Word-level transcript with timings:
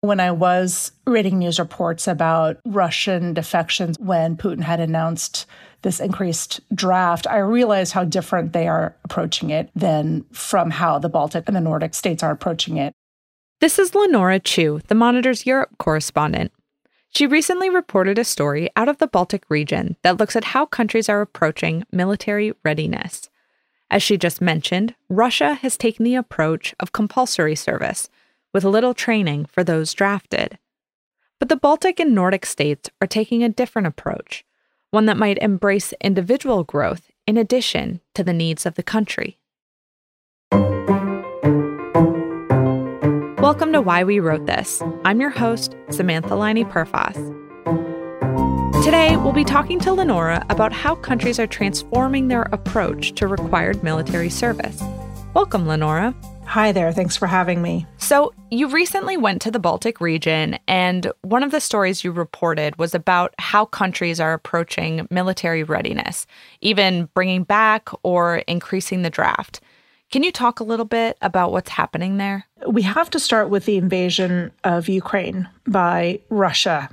When 0.00 0.20
I 0.20 0.30
was 0.30 0.92
reading 1.08 1.40
news 1.40 1.58
reports 1.58 2.06
about 2.06 2.58
Russian 2.64 3.34
defections 3.34 3.98
when 3.98 4.36
Putin 4.36 4.62
had 4.62 4.78
announced 4.78 5.44
this 5.82 5.98
increased 5.98 6.60
draft, 6.72 7.26
I 7.26 7.38
realized 7.38 7.92
how 7.94 8.04
different 8.04 8.52
they 8.52 8.68
are 8.68 8.94
approaching 9.02 9.50
it 9.50 9.70
than 9.74 10.24
from 10.30 10.70
how 10.70 11.00
the 11.00 11.08
Baltic 11.08 11.44
and 11.48 11.56
the 11.56 11.60
Nordic 11.60 11.94
states 11.94 12.22
are 12.22 12.30
approaching 12.30 12.76
it. 12.76 12.92
This 13.60 13.76
is 13.76 13.92
Lenora 13.92 14.38
Chu, 14.38 14.80
the 14.86 14.94
Monitor's 14.94 15.46
Europe 15.46 15.70
correspondent. 15.78 16.52
She 17.08 17.26
recently 17.26 17.68
reported 17.68 18.20
a 18.20 18.24
story 18.24 18.70
out 18.76 18.88
of 18.88 18.98
the 18.98 19.08
Baltic 19.08 19.42
region 19.48 19.96
that 20.02 20.18
looks 20.18 20.36
at 20.36 20.44
how 20.44 20.64
countries 20.64 21.08
are 21.08 21.20
approaching 21.20 21.82
military 21.90 22.52
readiness. 22.64 23.30
As 23.90 24.04
she 24.04 24.16
just 24.16 24.40
mentioned, 24.40 24.94
Russia 25.08 25.54
has 25.54 25.76
taken 25.76 26.04
the 26.04 26.14
approach 26.14 26.72
of 26.78 26.92
compulsory 26.92 27.56
service, 27.56 28.08
with 28.52 28.64
little 28.64 28.94
training 28.94 29.44
for 29.46 29.62
those 29.62 29.92
drafted. 29.94 30.58
But 31.38 31.48
the 31.48 31.56
Baltic 31.56 32.00
and 32.00 32.14
Nordic 32.14 32.46
states 32.46 32.90
are 33.00 33.06
taking 33.06 33.44
a 33.44 33.48
different 33.48 33.86
approach, 33.86 34.44
one 34.90 35.06
that 35.06 35.16
might 35.16 35.38
embrace 35.38 35.92
individual 36.00 36.64
growth 36.64 37.10
in 37.26 37.36
addition 37.36 38.00
to 38.14 38.24
the 38.24 38.32
needs 38.32 38.64
of 38.64 38.74
the 38.74 38.82
country. 38.82 39.38
Welcome 43.38 43.72
to 43.72 43.80
Why 43.80 44.04
We 44.04 44.20
Wrote 44.20 44.46
This. 44.46 44.82
I'm 45.04 45.20
your 45.20 45.30
host, 45.30 45.76
Samantha 45.90 46.34
Laine 46.34 46.64
Perfas. 46.64 47.16
Today, 48.84 49.16
we'll 49.16 49.32
be 49.32 49.44
talking 49.44 49.78
to 49.80 49.92
Lenora 49.92 50.44
about 50.48 50.72
how 50.72 50.94
countries 50.94 51.38
are 51.38 51.46
transforming 51.46 52.28
their 52.28 52.42
approach 52.52 53.12
to 53.16 53.26
required 53.26 53.82
military 53.82 54.30
service. 54.30 54.82
Welcome, 55.34 55.66
Lenora. 55.66 56.14
Hi 56.48 56.72
there. 56.72 56.92
Thanks 56.92 57.14
for 57.14 57.26
having 57.26 57.60
me. 57.60 57.86
So, 57.98 58.32
you 58.50 58.68
recently 58.68 59.18
went 59.18 59.42
to 59.42 59.50
the 59.50 59.58
Baltic 59.58 60.00
region, 60.00 60.58
and 60.66 61.12
one 61.20 61.42
of 61.42 61.50
the 61.50 61.60
stories 61.60 62.02
you 62.02 62.10
reported 62.10 62.78
was 62.78 62.94
about 62.94 63.34
how 63.38 63.66
countries 63.66 64.18
are 64.18 64.32
approaching 64.32 65.06
military 65.10 65.62
readiness, 65.62 66.26
even 66.62 67.10
bringing 67.12 67.42
back 67.42 67.90
or 68.02 68.38
increasing 68.48 69.02
the 69.02 69.10
draft. 69.10 69.60
Can 70.10 70.22
you 70.22 70.32
talk 70.32 70.58
a 70.58 70.64
little 70.64 70.86
bit 70.86 71.18
about 71.20 71.52
what's 71.52 71.68
happening 71.68 72.16
there? 72.16 72.46
We 72.66 72.80
have 72.80 73.10
to 73.10 73.20
start 73.20 73.50
with 73.50 73.66
the 73.66 73.76
invasion 73.76 74.50
of 74.64 74.88
Ukraine 74.88 75.50
by 75.66 76.20
Russia. 76.30 76.88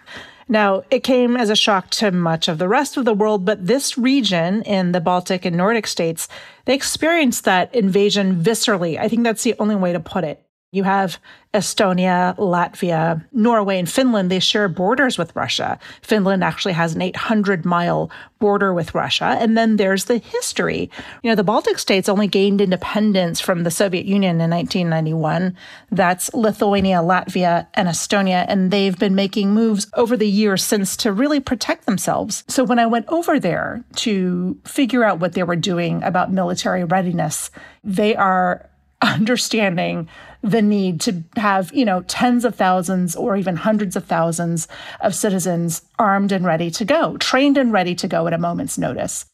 Now, 0.48 0.84
it 0.92 1.04
came 1.04 1.36
as 1.36 1.50
a 1.50 1.56
shock 1.56 1.90
to 1.92 2.12
much 2.12 2.48
of 2.48 2.60
the 2.60 2.68
rest 2.68 2.98
of 2.98 3.06
the 3.06 3.16
world, 3.16 3.46
but 3.46 3.66
this 3.66 3.98
region 3.98 4.62
in 4.62 4.92
the 4.92 5.02
Baltic 5.02 5.44
and 5.44 5.58
Nordic 5.58 5.88
states, 5.88 6.28
they 6.66 6.76
experienced 6.76 7.46
that 7.46 7.74
invasion 7.74 8.44
viscerally. 8.44 9.00
I 9.00 9.08
think 9.08 9.24
that's 9.24 9.44
the 9.44 9.56
only 9.58 9.76
way 9.76 9.92
to 9.92 10.00
put 10.00 10.24
it. 10.24 10.45
You 10.76 10.84
have 10.84 11.20
Estonia, 11.54 12.36
Latvia, 12.36 13.24
Norway, 13.32 13.80
and 13.80 13.90
Finland. 13.90 14.30
They 14.30 14.42
share 14.42 14.68
borders 14.68 15.18
with 15.18 15.34
Russia. 15.34 15.80
Finland 16.02 16.44
actually 16.44 16.74
has 16.74 16.96
an 16.96 17.02
800 17.02 17.64
mile 17.64 18.12
border 18.40 18.74
with 18.74 18.94
Russia. 18.94 19.38
And 19.40 19.58
then 19.58 19.78
there's 19.78 20.06
the 20.06 20.18
history. 20.18 20.92
You 21.24 21.32
know, 21.32 21.36
the 21.36 21.46
Baltic 21.46 21.80
states 21.80 22.10
only 22.10 22.28
gained 22.28 22.60
independence 22.60 23.40
from 23.40 23.64
the 23.64 23.72
Soviet 23.72 24.06
Union 24.06 24.42
in 24.42 24.50
1991. 24.50 25.56
That's 25.92 26.34
Lithuania, 26.34 26.98
Latvia, 26.98 27.68
and 27.74 27.88
Estonia. 27.88 28.46
And 28.50 28.70
they've 28.70 29.00
been 29.00 29.16
making 29.16 29.54
moves 29.54 29.88
over 29.94 30.18
the 30.18 30.28
years 30.28 30.62
since 30.62 30.98
to 30.98 31.14
really 31.14 31.40
protect 31.40 31.86
themselves. 31.86 32.44
So 32.50 32.66
when 32.66 32.80
I 32.80 32.86
went 32.86 33.08
over 33.08 33.40
there 33.40 33.82
to 33.96 34.60
figure 34.66 35.06
out 35.06 35.22
what 35.22 35.32
they 35.34 35.44
were 35.44 35.56
doing 35.56 36.04
about 36.04 36.34
military 36.34 36.84
readiness, 36.84 37.50
they 37.82 38.14
are 38.14 38.70
understanding 39.06 40.10
the 40.42 40.62
need 40.62 41.02
to 41.02 41.24
have, 41.38 41.74
you 41.74 41.86
know, 41.86 42.02
tens 42.04 42.46
of 42.46 42.56
thousands 42.56 43.16
or 43.16 43.36
even 43.36 43.56
hundreds 43.56 43.96
of 43.96 44.06
thousands 44.06 44.68
of 45.02 45.16
citizens 45.16 45.82
armed 45.98 46.32
and 46.32 46.46
ready 46.46 46.70
to 46.72 46.86
go, 46.86 47.18
trained 47.18 47.58
and 47.58 47.72
ready 47.72 47.96
to 47.96 48.08
go 48.08 48.28
at 48.28 48.34
a 48.34 48.38
moment's 48.38 48.78
notice. 48.78 49.26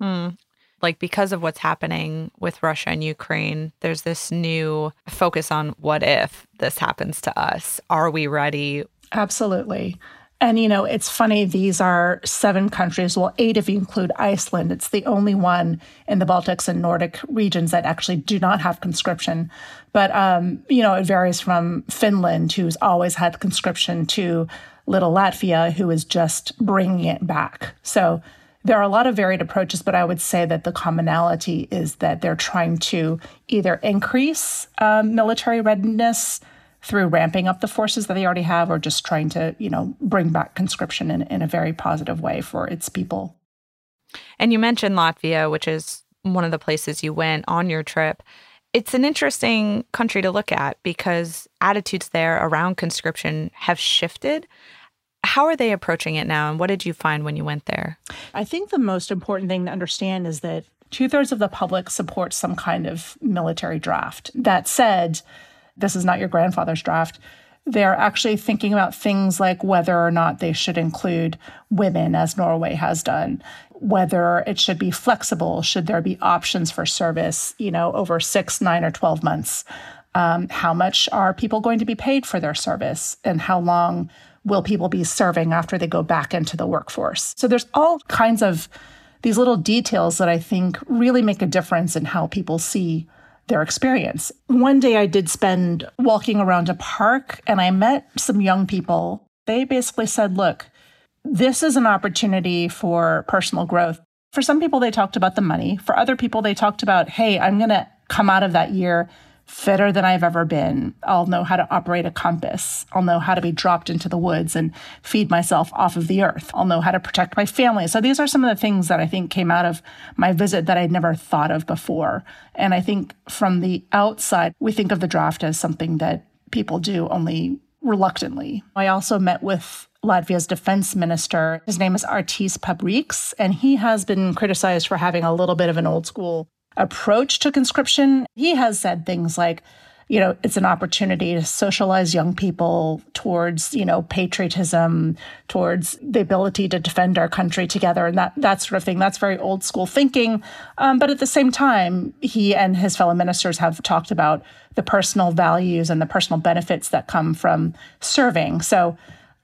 Hmm. 0.00 0.28
Like, 0.80 0.98
because 1.00 1.32
of 1.32 1.42
what's 1.42 1.58
happening 1.58 2.30
with 2.38 2.62
Russia 2.62 2.90
and 2.90 3.02
Ukraine, 3.02 3.72
there's 3.80 4.02
this 4.02 4.30
new 4.30 4.92
focus 5.08 5.50
on 5.50 5.70
what 5.80 6.02
if 6.04 6.46
this 6.60 6.78
happens 6.78 7.20
to 7.22 7.36
us? 7.38 7.80
Are 7.90 8.10
we 8.10 8.28
ready? 8.28 8.84
Absolutely. 9.12 9.96
And, 10.40 10.56
you 10.58 10.68
know, 10.68 10.84
it's 10.84 11.08
funny, 11.08 11.44
these 11.44 11.80
are 11.80 12.20
seven 12.24 12.68
countries, 12.68 13.16
well, 13.16 13.34
eight 13.38 13.56
if 13.56 13.68
you 13.68 13.76
include 13.76 14.12
Iceland. 14.16 14.70
It's 14.70 14.90
the 14.90 15.04
only 15.04 15.34
one 15.34 15.80
in 16.06 16.20
the 16.20 16.26
Baltics 16.26 16.68
and 16.68 16.80
Nordic 16.80 17.18
regions 17.28 17.72
that 17.72 17.84
actually 17.84 18.18
do 18.18 18.38
not 18.38 18.60
have 18.60 18.80
conscription. 18.80 19.50
But, 19.92 20.14
um, 20.14 20.62
you 20.68 20.82
know, 20.82 20.94
it 20.94 21.06
varies 21.06 21.40
from 21.40 21.82
Finland, 21.90 22.52
who's 22.52 22.76
always 22.80 23.16
had 23.16 23.40
conscription, 23.40 24.06
to 24.06 24.46
little 24.86 25.12
Latvia, 25.12 25.72
who 25.72 25.90
is 25.90 26.04
just 26.04 26.56
bringing 26.58 27.06
it 27.06 27.26
back. 27.26 27.74
So 27.82 28.22
there 28.64 28.76
are 28.78 28.82
a 28.82 28.88
lot 28.88 29.08
of 29.08 29.16
varied 29.16 29.42
approaches, 29.42 29.82
but 29.82 29.94
I 29.94 30.04
would 30.04 30.20
say 30.20 30.46
that 30.46 30.62
the 30.62 30.72
commonality 30.72 31.66
is 31.70 31.96
that 31.96 32.20
they're 32.20 32.36
trying 32.36 32.78
to 32.78 33.18
either 33.48 33.74
increase 33.76 34.68
um, 34.78 35.14
military 35.14 35.60
readiness 35.60 36.40
through 36.82 37.06
ramping 37.08 37.48
up 37.48 37.60
the 37.60 37.68
forces 37.68 38.06
that 38.06 38.14
they 38.14 38.24
already 38.24 38.42
have 38.42 38.70
or 38.70 38.78
just 38.78 39.04
trying 39.04 39.28
to, 39.30 39.54
you 39.58 39.68
know, 39.68 39.94
bring 40.00 40.30
back 40.30 40.54
conscription 40.54 41.10
in, 41.10 41.22
in 41.22 41.42
a 41.42 41.46
very 41.46 41.72
positive 41.72 42.20
way 42.20 42.40
for 42.40 42.66
its 42.68 42.88
people. 42.88 43.34
And 44.38 44.52
you 44.52 44.58
mentioned 44.58 44.96
Latvia, 44.96 45.50
which 45.50 45.68
is 45.68 46.02
one 46.22 46.44
of 46.44 46.50
the 46.50 46.58
places 46.58 47.02
you 47.02 47.12
went 47.12 47.44
on 47.48 47.68
your 47.68 47.82
trip. 47.82 48.22
It's 48.72 48.94
an 48.94 49.04
interesting 49.04 49.84
country 49.92 50.22
to 50.22 50.30
look 50.30 50.52
at 50.52 50.82
because 50.82 51.48
attitudes 51.60 52.10
there 52.10 52.36
around 52.46 52.76
conscription 52.76 53.50
have 53.54 53.78
shifted. 53.78 54.46
How 55.24 55.46
are 55.46 55.56
they 55.56 55.72
approaching 55.72 56.14
it 56.14 56.26
now, 56.26 56.50
and 56.50 56.60
what 56.60 56.68
did 56.68 56.86
you 56.86 56.92
find 56.92 57.24
when 57.24 57.36
you 57.36 57.44
went 57.44 57.66
there? 57.66 57.98
I 58.34 58.44
think 58.44 58.70
the 58.70 58.78
most 58.78 59.10
important 59.10 59.48
thing 59.48 59.64
to 59.64 59.72
understand 59.72 60.26
is 60.26 60.40
that 60.40 60.64
two 60.90 61.08
thirds 61.08 61.32
of 61.32 61.38
the 61.38 61.48
public 61.48 61.90
supports 61.90 62.36
some 62.36 62.54
kind 62.54 62.86
of 62.86 63.18
military 63.20 63.78
draft. 63.78 64.30
That 64.34 64.68
said, 64.68 65.22
this 65.78 65.96
is 65.96 66.04
not 66.04 66.18
your 66.18 66.28
grandfather's 66.28 66.82
draft. 66.82 67.18
They're 67.66 67.94
actually 67.94 68.36
thinking 68.36 68.72
about 68.72 68.94
things 68.94 69.40
like 69.40 69.62
whether 69.62 69.98
or 69.98 70.10
not 70.10 70.38
they 70.38 70.52
should 70.52 70.78
include 70.78 71.38
women, 71.70 72.14
as 72.14 72.36
Norway 72.36 72.74
has 72.74 73.02
done, 73.02 73.42
whether 73.74 74.42
it 74.46 74.58
should 74.58 74.78
be 74.78 74.90
flexible, 74.90 75.62
should 75.62 75.86
there 75.86 76.00
be 76.00 76.18
options 76.20 76.70
for 76.70 76.86
service, 76.86 77.54
you 77.58 77.70
know, 77.70 77.92
over 77.92 78.20
six, 78.20 78.60
nine, 78.60 78.84
or 78.84 78.90
12 78.90 79.22
months. 79.22 79.64
Um, 80.14 80.48
how 80.48 80.72
much 80.72 81.08
are 81.12 81.34
people 81.34 81.60
going 81.60 81.78
to 81.78 81.84
be 81.84 81.94
paid 81.94 82.26
for 82.26 82.40
their 82.40 82.54
service, 82.54 83.18
and 83.22 83.40
how 83.40 83.60
long 83.60 84.10
will 84.44 84.62
people 84.62 84.88
be 84.88 85.04
serving 85.04 85.52
after 85.52 85.76
they 85.76 85.86
go 85.86 86.02
back 86.02 86.32
into 86.32 86.56
the 86.56 86.66
workforce? 86.66 87.34
So 87.36 87.46
there's 87.46 87.66
all 87.74 88.00
kinds 88.08 88.42
of 88.42 88.68
these 89.22 89.36
little 89.36 89.56
details 89.56 90.18
that 90.18 90.28
I 90.28 90.38
think 90.38 90.78
really 90.86 91.22
make 91.22 91.42
a 91.42 91.46
difference 91.46 91.96
in 91.96 92.06
how 92.06 92.28
people 92.28 92.58
see 92.58 93.06
their 93.48 93.62
experience. 93.62 94.30
One 94.46 94.80
day 94.80 94.96
I 94.96 95.06
did 95.06 95.28
spend 95.28 95.88
walking 95.98 96.38
around 96.40 96.68
a 96.68 96.74
park 96.74 97.40
and 97.46 97.60
I 97.60 97.70
met 97.70 98.08
some 98.16 98.40
young 98.40 98.66
people. 98.66 99.26
They 99.46 99.64
basically 99.64 100.06
said, 100.06 100.36
look, 100.36 100.66
this 101.24 101.62
is 101.62 101.76
an 101.76 101.86
opportunity 101.86 102.68
for 102.68 103.24
personal 103.28 103.66
growth. 103.66 104.00
For 104.32 104.42
some 104.42 104.60
people, 104.60 104.78
they 104.78 104.90
talked 104.90 105.16
about 105.16 105.34
the 105.34 105.42
money. 105.42 105.78
For 105.78 105.98
other 105.98 106.16
people, 106.16 106.42
they 106.42 106.54
talked 106.54 106.82
about, 106.82 107.08
hey, 107.08 107.38
I'm 107.38 107.58
going 107.58 107.70
to 107.70 107.88
come 108.08 108.30
out 108.30 108.42
of 108.42 108.52
that 108.52 108.72
year 108.72 109.08
fitter 109.48 109.90
than 109.90 110.04
I've 110.04 110.22
ever 110.22 110.44
been. 110.44 110.94
I'll 111.02 111.26
know 111.26 111.42
how 111.42 111.56
to 111.56 111.66
operate 111.74 112.04
a 112.04 112.10
compass. 112.10 112.84
I'll 112.92 113.02
know 113.02 113.18
how 113.18 113.34
to 113.34 113.40
be 113.40 113.50
dropped 113.50 113.88
into 113.88 114.08
the 114.08 114.18
woods 114.18 114.54
and 114.54 114.72
feed 115.02 115.30
myself 115.30 115.70
off 115.72 115.96
of 115.96 116.06
the 116.06 116.22
earth. 116.22 116.50
I'll 116.52 116.66
know 116.66 116.82
how 116.82 116.90
to 116.90 117.00
protect 117.00 117.36
my 117.36 117.46
family. 117.46 117.88
So 117.88 118.00
these 118.00 118.20
are 118.20 118.26
some 118.26 118.44
of 118.44 118.54
the 118.54 118.60
things 118.60 118.88
that 118.88 119.00
I 119.00 119.06
think 119.06 119.30
came 119.30 119.50
out 119.50 119.64
of 119.64 119.82
my 120.16 120.32
visit 120.32 120.66
that 120.66 120.76
I'd 120.76 120.92
never 120.92 121.14
thought 121.14 121.50
of 121.50 121.66
before. 121.66 122.24
And 122.54 122.74
I 122.74 122.80
think 122.80 123.14
from 123.28 123.60
the 123.60 123.84
outside, 123.90 124.54
we 124.60 124.70
think 124.70 124.92
of 124.92 125.00
the 125.00 125.08
draft 125.08 125.42
as 125.42 125.58
something 125.58 125.98
that 125.98 126.26
people 126.50 126.78
do 126.78 127.08
only 127.08 127.58
reluctantly. 127.80 128.62
I 128.76 128.88
also 128.88 129.18
met 129.18 129.42
with 129.42 129.88
Latvia's 130.04 130.46
defense 130.46 130.94
minister. 130.94 131.62
His 131.66 131.78
name 131.78 131.94
is 131.94 132.04
Artis 132.04 132.58
Pabriks, 132.58 133.34
and 133.38 133.54
he 133.54 133.76
has 133.76 134.04
been 134.04 134.34
criticized 134.34 134.86
for 134.86 134.98
having 134.98 135.24
a 135.24 135.34
little 135.34 135.54
bit 135.54 135.68
of 135.68 135.76
an 135.76 135.86
old 135.86 136.06
school 136.06 136.48
approach 136.78 137.40
to 137.40 137.52
conscription. 137.52 138.26
He 138.34 138.54
has 138.54 138.80
said 138.80 139.04
things 139.04 139.36
like, 139.36 139.62
you 140.08 140.20
know, 140.20 140.36
it's 140.42 140.56
an 140.56 140.64
opportunity 140.64 141.34
to 141.34 141.44
socialize 141.44 142.14
young 142.14 142.34
people 142.34 143.02
towards, 143.12 143.74
you 143.74 143.84
know, 143.84 144.02
patriotism, 144.02 145.18
towards 145.48 145.98
the 146.00 146.20
ability 146.20 146.66
to 146.70 146.78
defend 146.78 147.18
our 147.18 147.28
country 147.28 147.66
together, 147.66 148.06
and 148.06 148.16
that 148.16 148.32
that 148.38 148.62
sort 148.62 148.78
of 148.78 148.84
thing. 148.84 148.98
That's 148.98 149.18
very 149.18 149.36
old 149.38 149.64
school 149.64 149.84
thinking. 149.84 150.42
Um, 150.78 150.98
but 150.98 151.10
at 151.10 151.18
the 151.18 151.26
same 151.26 151.52
time, 151.52 152.14
he 152.22 152.54
and 152.54 152.74
his 152.74 152.96
fellow 152.96 153.14
ministers 153.14 153.58
have 153.58 153.82
talked 153.82 154.10
about 154.10 154.42
the 154.76 154.82
personal 154.82 155.30
values 155.32 155.90
and 155.90 156.00
the 156.00 156.06
personal 156.06 156.40
benefits 156.40 156.88
that 156.88 157.06
come 157.06 157.34
from 157.34 157.74
serving. 158.00 158.62
So 158.62 158.96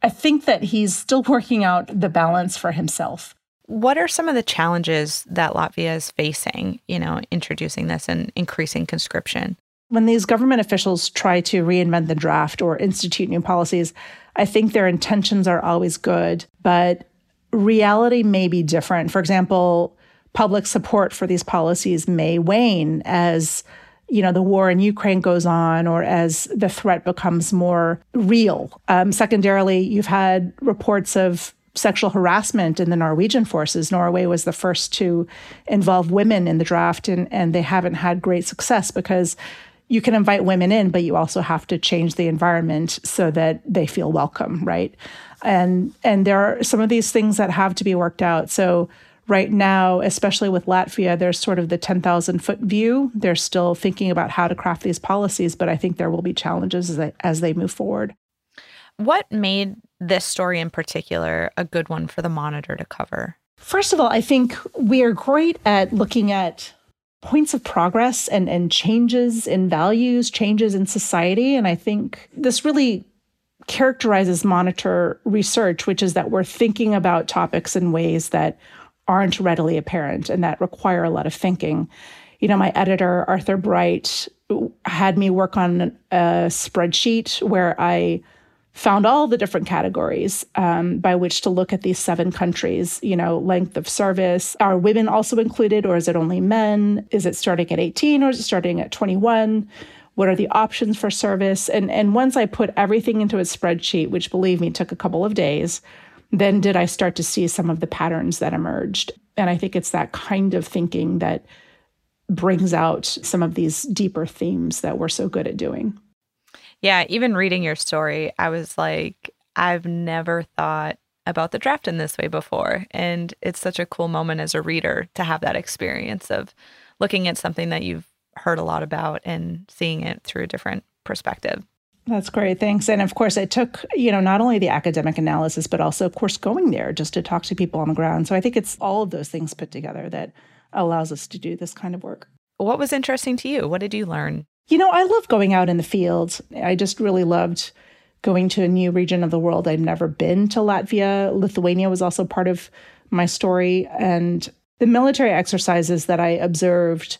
I 0.02 0.08
think 0.08 0.46
that 0.46 0.62
he's 0.62 0.96
still 0.96 1.22
working 1.28 1.62
out 1.62 1.88
the 1.88 2.08
balance 2.08 2.56
for 2.56 2.72
himself. 2.72 3.34
What 3.66 3.96
are 3.96 4.08
some 4.08 4.28
of 4.28 4.34
the 4.34 4.42
challenges 4.42 5.24
that 5.28 5.52
Latvia 5.52 5.96
is 5.96 6.10
facing, 6.10 6.80
you 6.86 6.98
know, 6.98 7.20
introducing 7.30 7.86
this 7.86 8.08
and 8.08 8.30
increasing 8.36 8.86
conscription? 8.86 9.56
When 9.88 10.06
these 10.06 10.26
government 10.26 10.60
officials 10.60 11.08
try 11.08 11.40
to 11.42 11.64
reinvent 11.64 12.08
the 12.08 12.14
draft 12.14 12.60
or 12.60 12.76
institute 12.76 13.28
new 13.28 13.40
policies, 13.40 13.94
I 14.36 14.44
think 14.44 14.72
their 14.72 14.88
intentions 14.88 15.46
are 15.48 15.62
always 15.62 15.96
good, 15.96 16.44
but 16.62 17.06
reality 17.52 18.22
may 18.22 18.48
be 18.48 18.62
different. 18.62 19.10
For 19.10 19.20
example, 19.20 19.96
public 20.32 20.66
support 20.66 21.12
for 21.12 21.26
these 21.26 21.42
policies 21.42 22.08
may 22.08 22.38
wane 22.38 23.02
as 23.04 23.64
you 24.08 24.20
know 24.20 24.32
the 24.32 24.42
war 24.42 24.70
in 24.70 24.80
Ukraine 24.80 25.20
goes 25.20 25.46
on, 25.46 25.86
or 25.86 26.02
as 26.02 26.44
the 26.54 26.68
threat 26.68 27.04
becomes 27.04 27.52
more 27.52 28.00
real. 28.12 28.70
Um, 28.88 29.12
secondarily, 29.12 29.78
you've 29.78 30.06
had 30.06 30.52
reports 30.60 31.16
of 31.16 31.54
sexual 31.74 32.10
harassment 32.10 32.78
in 32.80 32.90
the 32.90 32.96
Norwegian 32.96 33.44
forces. 33.44 33.90
Norway 33.90 34.26
was 34.26 34.44
the 34.44 34.52
first 34.52 34.92
to 34.94 35.26
involve 35.66 36.10
women 36.10 36.46
in 36.46 36.58
the 36.58 36.64
draft, 36.64 37.08
and, 37.08 37.32
and 37.32 37.54
they 37.54 37.62
haven't 37.62 37.94
had 37.94 38.22
great 38.22 38.46
success 38.46 38.90
because 38.90 39.36
you 39.88 40.00
can 40.00 40.14
invite 40.14 40.44
women 40.44 40.72
in, 40.72 40.90
but 40.90 41.02
you 41.02 41.16
also 41.16 41.40
have 41.40 41.66
to 41.66 41.78
change 41.78 42.14
the 42.14 42.28
environment 42.28 42.98
so 43.04 43.30
that 43.30 43.60
they 43.66 43.86
feel 43.86 44.10
welcome, 44.12 44.64
right? 44.64 44.94
And 45.42 45.94
and 46.02 46.26
there 46.26 46.38
are 46.40 46.62
some 46.62 46.80
of 46.80 46.88
these 46.88 47.12
things 47.12 47.36
that 47.36 47.50
have 47.50 47.74
to 47.76 47.84
be 47.84 47.94
worked 47.94 48.22
out. 48.22 48.50
So 48.50 48.88
right 49.28 49.50
now, 49.50 50.00
especially 50.00 50.48
with 50.48 50.66
Latvia, 50.66 51.18
there's 51.18 51.38
sort 51.38 51.58
of 51.58 51.68
the 51.68 51.78
10,000 51.78 52.38
foot 52.40 52.60
view. 52.60 53.10
They're 53.14 53.34
still 53.34 53.74
thinking 53.74 54.10
about 54.10 54.30
how 54.30 54.48
to 54.48 54.54
craft 54.54 54.82
these 54.82 54.98
policies, 54.98 55.54
but 55.54 55.68
I 55.68 55.76
think 55.76 55.96
there 55.96 56.10
will 56.10 56.22
be 56.22 56.34
challenges 56.34 56.90
as 56.90 56.96
they, 56.96 57.12
as 57.20 57.40
they 57.40 57.52
move 57.52 57.72
forward. 57.72 58.14
What 58.96 59.30
made 59.30 59.76
this 60.00 60.24
story 60.24 60.60
in 60.60 60.70
particular 60.70 61.50
a 61.56 61.64
good 61.64 61.88
one 61.88 62.06
for 62.06 62.22
the 62.22 62.28
monitor 62.28 62.76
to 62.76 62.84
cover? 62.84 63.36
First 63.56 63.92
of 63.92 64.00
all, 64.00 64.08
I 64.08 64.20
think 64.20 64.56
we 64.78 65.02
are 65.02 65.12
great 65.12 65.58
at 65.64 65.92
looking 65.92 66.30
at 66.30 66.72
points 67.22 67.54
of 67.54 67.64
progress 67.64 68.28
and, 68.28 68.48
and 68.48 68.70
changes 68.70 69.46
in 69.46 69.68
values, 69.68 70.30
changes 70.30 70.74
in 70.74 70.86
society. 70.86 71.56
And 71.56 71.66
I 71.66 71.74
think 71.74 72.28
this 72.36 72.64
really 72.64 73.04
characterizes 73.66 74.44
monitor 74.44 75.18
research, 75.24 75.86
which 75.86 76.02
is 76.02 76.12
that 76.12 76.30
we're 76.30 76.44
thinking 76.44 76.94
about 76.94 77.26
topics 77.26 77.74
in 77.74 77.92
ways 77.92 78.28
that 78.28 78.58
aren't 79.08 79.40
readily 79.40 79.78
apparent 79.78 80.28
and 80.28 80.44
that 80.44 80.60
require 80.60 81.02
a 81.02 81.10
lot 81.10 81.26
of 81.26 81.34
thinking. 81.34 81.88
You 82.40 82.48
know, 82.48 82.56
my 82.58 82.70
editor, 82.74 83.24
Arthur 83.26 83.56
Bright, 83.56 84.28
had 84.84 85.16
me 85.16 85.30
work 85.30 85.56
on 85.56 85.96
a 86.12 86.46
spreadsheet 86.48 87.42
where 87.42 87.74
I 87.80 88.22
found 88.74 89.06
all 89.06 89.28
the 89.28 89.38
different 89.38 89.66
categories 89.66 90.44
um, 90.56 90.98
by 90.98 91.14
which 91.14 91.40
to 91.40 91.50
look 91.50 91.72
at 91.72 91.82
these 91.82 91.98
seven 91.98 92.30
countries. 92.30 93.00
You 93.02 93.16
know, 93.16 93.38
length 93.38 93.76
of 93.76 93.88
service. 93.88 94.56
Are 94.60 94.76
women 94.76 95.08
also 95.08 95.38
included, 95.38 95.86
or 95.86 95.96
is 95.96 96.08
it 96.08 96.16
only 96.16 96.40
men? 96.40 97.06
Is 97.10 97.24
it 97.24 97.36
starting 97.36 97.70
at 97.72 97.80
18 97.80 98.22
or 98.22 98.30
is 98.30 98.40
it 98.40 98.42
starting 98.42 98.80
at 98.80 98.92
21? 98.92 99.68
What 100.16 100.28
are 100.28 100.36
the 100.36 100.48
options 100.48 100.98
for 100.98 101.10
service? 101.10 101.68
And 101.68 101.90
and 101.90 102.14
once 102.14 102.36
I 102.36 102.46
put 102.46 102.70
everything 102.76 103.20
into 103.20 103.38
a 103.38 103.42
spreadsheet, 103.42 104.10
which 104.10 104.30
believe 104.30 104.60
me 104.60 104.70
took 104.70 104.92
a 104.92 104.96
couple 104.96 105.24
of 105.24 105.34
days, 105.34 105.80
then 106.32 106.60
did 106.60 106.76
I 106.76 106.86
start 106.86 107.14
to 107.16 107.24
see 107.24 107.46
some 107.46 107.70
of 107.70 107.80
the 107.80 107.86
patterns 107.86 108.40
that 108.40 108.52
emerged. 108.52 109.12
And 109.36 109.48
I 109.50 109.56
think 109.56 109.74
it's 109.74 109.90
that 109.90 110.12
kind 110.12 110.54
of 110.54 110.66
thinking 110.66 111.18
that 111.20 111.46
brings 112.28 112.72
out 112.72 113.06
some 113.06 113.42
of 113.42 113.54
these 113.54 113.82
deeper 113.82 114.26
themes 114.26 114.80
that 114.80 114.98
we're 114.98 115.08
so 115.08 115.28
good 115.28 115.46
at 115.46 115.56
doing. 115.56 115.98
Yeah, 116.84 117.06
even 117.08 117.34
reading 117.34 117.62
your 117.62 117.76
story, 117.76 118.30
I 118.38 118.50
was 118.50 118.76
like, 118.76 119.30
I've 119.56 119.86
never 119.86 120.42
thought 120.42 120.98
about 121.24 121.50
the 121.50 121.58
draft 121.58 121.88
in 121.88 121.96
this 121.96 122.18
way 122.18 122.28
before. 122.28 122.84
And 122.90 123.32
it's 123.40 123.58
such 123.58 123.78
a 123.78 123.86
cool 123.86 124.08
moment 124.08 124.42
as 124.42 124.54
a 124.54 124.60
reader 124.60 125.08
to 125.14 125.24
have 125.24 125.40
that 125.40 125.56
experience 125.56 126.30
of 126.30 126.54
looking 127.00 127.26
at 127.26 127.38
something 127.38 127.70
that 127.70 127.84
you've 127.84 128.06
heard 128.36 128.58
a 128.58 128.62
lot 128.62 128.82
about 128.82 129.22
and 129.24 129.64
seeing 129.70 130.02
it 130.02 130.24
through 130.24 130.42
a 130.42 130.46
different 130.46 130.84
perspective. 131.04 131.64
That's 132.06 132.28
great. 132.28 132.60
Thanks. 132.60 132.90
And 132.90 133.00
of 133.00 133.14
course, 133.14 133.38
it 133.38 133.50
took, 133.50 133.82
you 133.94 134.12
know, 134.12 134.20
not 134.20 134.42
only 134.42 134.58
the 134.58 134.68
academic 134.68 135.16
analysis, 135.16 135.66
but 135.66 135.80
also, 135.80 136.04
of 136.04 136.14
course, 136.14 136.36
going 136.36 136.70
there 136.70 136.92
just 136.92 137.14
to 137.14 137.22
talk 137.22 137.44
to 137.44 137.54
people 137.54 137.80
on 137.80 137.88
the 137.88 137.94
ground. 137.94 138.28
So 138.28 138.34
I 138.34 138.42
think 138.42 138.58
it's 138.58 138.76
all 138.78 139.00
of 139.04 139.08
those 139.08 139.30
things 139.30 139.54
put 139.54 139.70
together 139.70 140.10
that 140.10 140.32
allows 140.74 141.12
us 141.12 141.26
to 141.28 141.38
do 141.38 141.56
this 141.56 141.72
kind 141.72 141.94
of 141.94 142.02
work. 142.02 142.28
What 142.58 142.78
was 142.78 142.92
interesting 142.92 143.38
to 143.38 143.48
you? 143.48 143.66
What 143.68 143.80
did 143.80 143.94
you 143.94 144.04
learn? 144.04 144.44
You 144.68 144.78
know, 144.78 144.90
I 144.90 145.04
love 145.04 145.28
going 145.28 145.52
out 145.52 145.68
in 145.68 145.76
the 145.76 145.82
field. 145.82 146.40
I 146.62 146.74
just 146.74 147.00
really 147.00 147.24
loved 147.24 147.72
going 148.22 148.48
to 148.50 148.62
a 148.62 148.68
new 148.68 148.90
region 148.90 149.22
of 149.22 149.30
the 149.30 149.38
world. 149.38 149.68
I'd 149.68 149.80
never 149.80 150.08
been 150.08 150.48
to 150.48 150.60
Latvia. 150.60 151.32
Lithuania 151.38 151.90
was 151.90 152.00
also 152.00 152.24
part 152.24 152.48
of 152.48 152.70
my 153.10 153.26
story. 153.26 153.86
And 153.98 154.48
the 154.78 154.86
military 154.86 155.30
exercises 155.30 156.06
that 156.06 156.20
I 156.20 156.30
observed, 156.30 157.18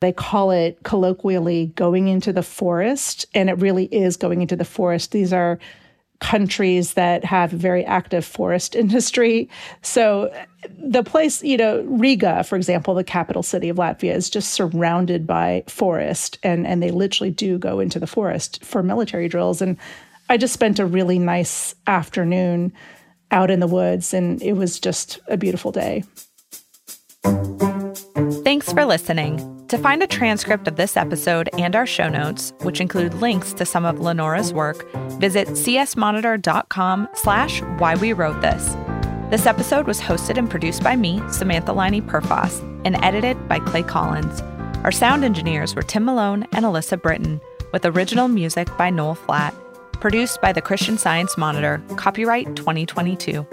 they 0.00 0.12
call 0.12 0.50
it 0.50 0.82
colloquially 0.84 1.66
going 1.76 2.08
into 2.08 2.32
the 2.32 2.42
forest. 2.42 3.26
And 3.34 3.50
it 3.50 3.58
really 3.58 3.84
is 3.86 4.16
going 4.16 4.40
into 4.40 4.56
the 4.56 4.64
forest. 4.64 5.12
These 5.12 5.34
are 5.34 5.58
countries 6.20 6.94
that 6.94 7.24
have 7.24 7.52
a 7.52 7.56
very 7.56 7.84
active 7.84 8.24
forest 8.24 8.74
industry. 8.74 9.48
So 9.82 10.32
the 10.78 11.02
place, 11.02 11.42
you 11.42 11.56
know, 11.56 11.82
Riga, 11.82 12.44
for 12.44 12.56
example, 12.56 12.94
the 12.94 13.04
capital 13.04 13.42
city 13.42 13.68
of 13.68 13.76
Latvia, 13.76 14.14
is 14.14 14.28
just 14.28 14.52
surrounded 14.52 15.26
by 15.26 15.64
forest, 15.66 16.38
and 16.42 16.66
and 16.66 16.82
they 16.82 16.90
literally 16.90 17.30
do 17.30 17.58
go 17.58 17.80
into 17.80 17.98
the 17.98 18.06
forest 18.06 18.64
for 18.64 18.82
military 18.82 19.28
drills. 19.28 19.62
And 19.62 19.76
I 20.28 20.36
just 20.36 20.54
spent 20.54 20.78
a 20.78 20.86
really 20.86 21.18
nice 21.18 21.74
afternoon 21.86 22.72
out 23.30 23.50
in 23.50 23.60
the 23.60 23.66
woods, 23.66 24.12
and 24.12 24.42
it 24.42 24.54
was 24.54 24.80
just 24.80 25.18
a 25.28 25.36
beautiful 25.36 25.72
day. 25.72 26.02
Thanks 28.44 28.72
for 28.72 28.84
listening. 28.84 29.57
To 29.68 29.76
find 29.76 30.02
a 30.02 30.06
transcript 30.06 30.66
of 30.66 30.76
this 30.76 30.96
episode 30.96 31.50
and 31.58 31.76
our 31.76 31.84
show 31.84 32.08
notes, 32.08 32.54
which 32.62 32.80
include 32.80 33.12
links 33.14 33.52
to 33.52 33.66
some 33.66 33.84
of 33.84 34.00
Lenora's 34.00 34.50
work, 34.50 34.90
visit 35.20 35.46
csmonitor.com 35.48 37.08
slash 37.12 37.60
why 37.76 37.94
we 37.96 38.14
wrote 38.14 38.40
this. 38.40 38.74
This 39.30 39.44
episode 39.44 39.86
was 39.86 40.00
hosted 40.00 40.38
and 40.38 40.48
produced 40.48 40.82
by 40.82 40.96
me, 40.96 41.20
Samantha 41.30 41.74
Laine 41.74 42.00
Perfas, 42.00 42.60
and 42.86 42.96
edited 43.04 43.46
by 43.46 43.58
Clay 43.58 43.82
Collins. 43.82 44.40
Our 44.84 44.92
sound 44.92 45.22
engineers 45.22 45.74
were 45.74 45.82
Tim 45.82 46.06
Malone 46.06 46.44
and 46.52 46.64
Alyssa 46.64 47.00
Britton, 47.00 47.38
with 47.70 47.84
original 47.84 48.28
music 48.28 48.74
by 48.78 48.88
Noel 48.88 49.16
Flatt. 49.16 49.54
Produced 50.00 50.40
by 50.40 50.54
the 50.54 50.62
Christian 50.62 50.96
Science 50.96 51.36
Monitor, 51.36 51.82
copyright 51.96 52.56
2022. 52.56 53.46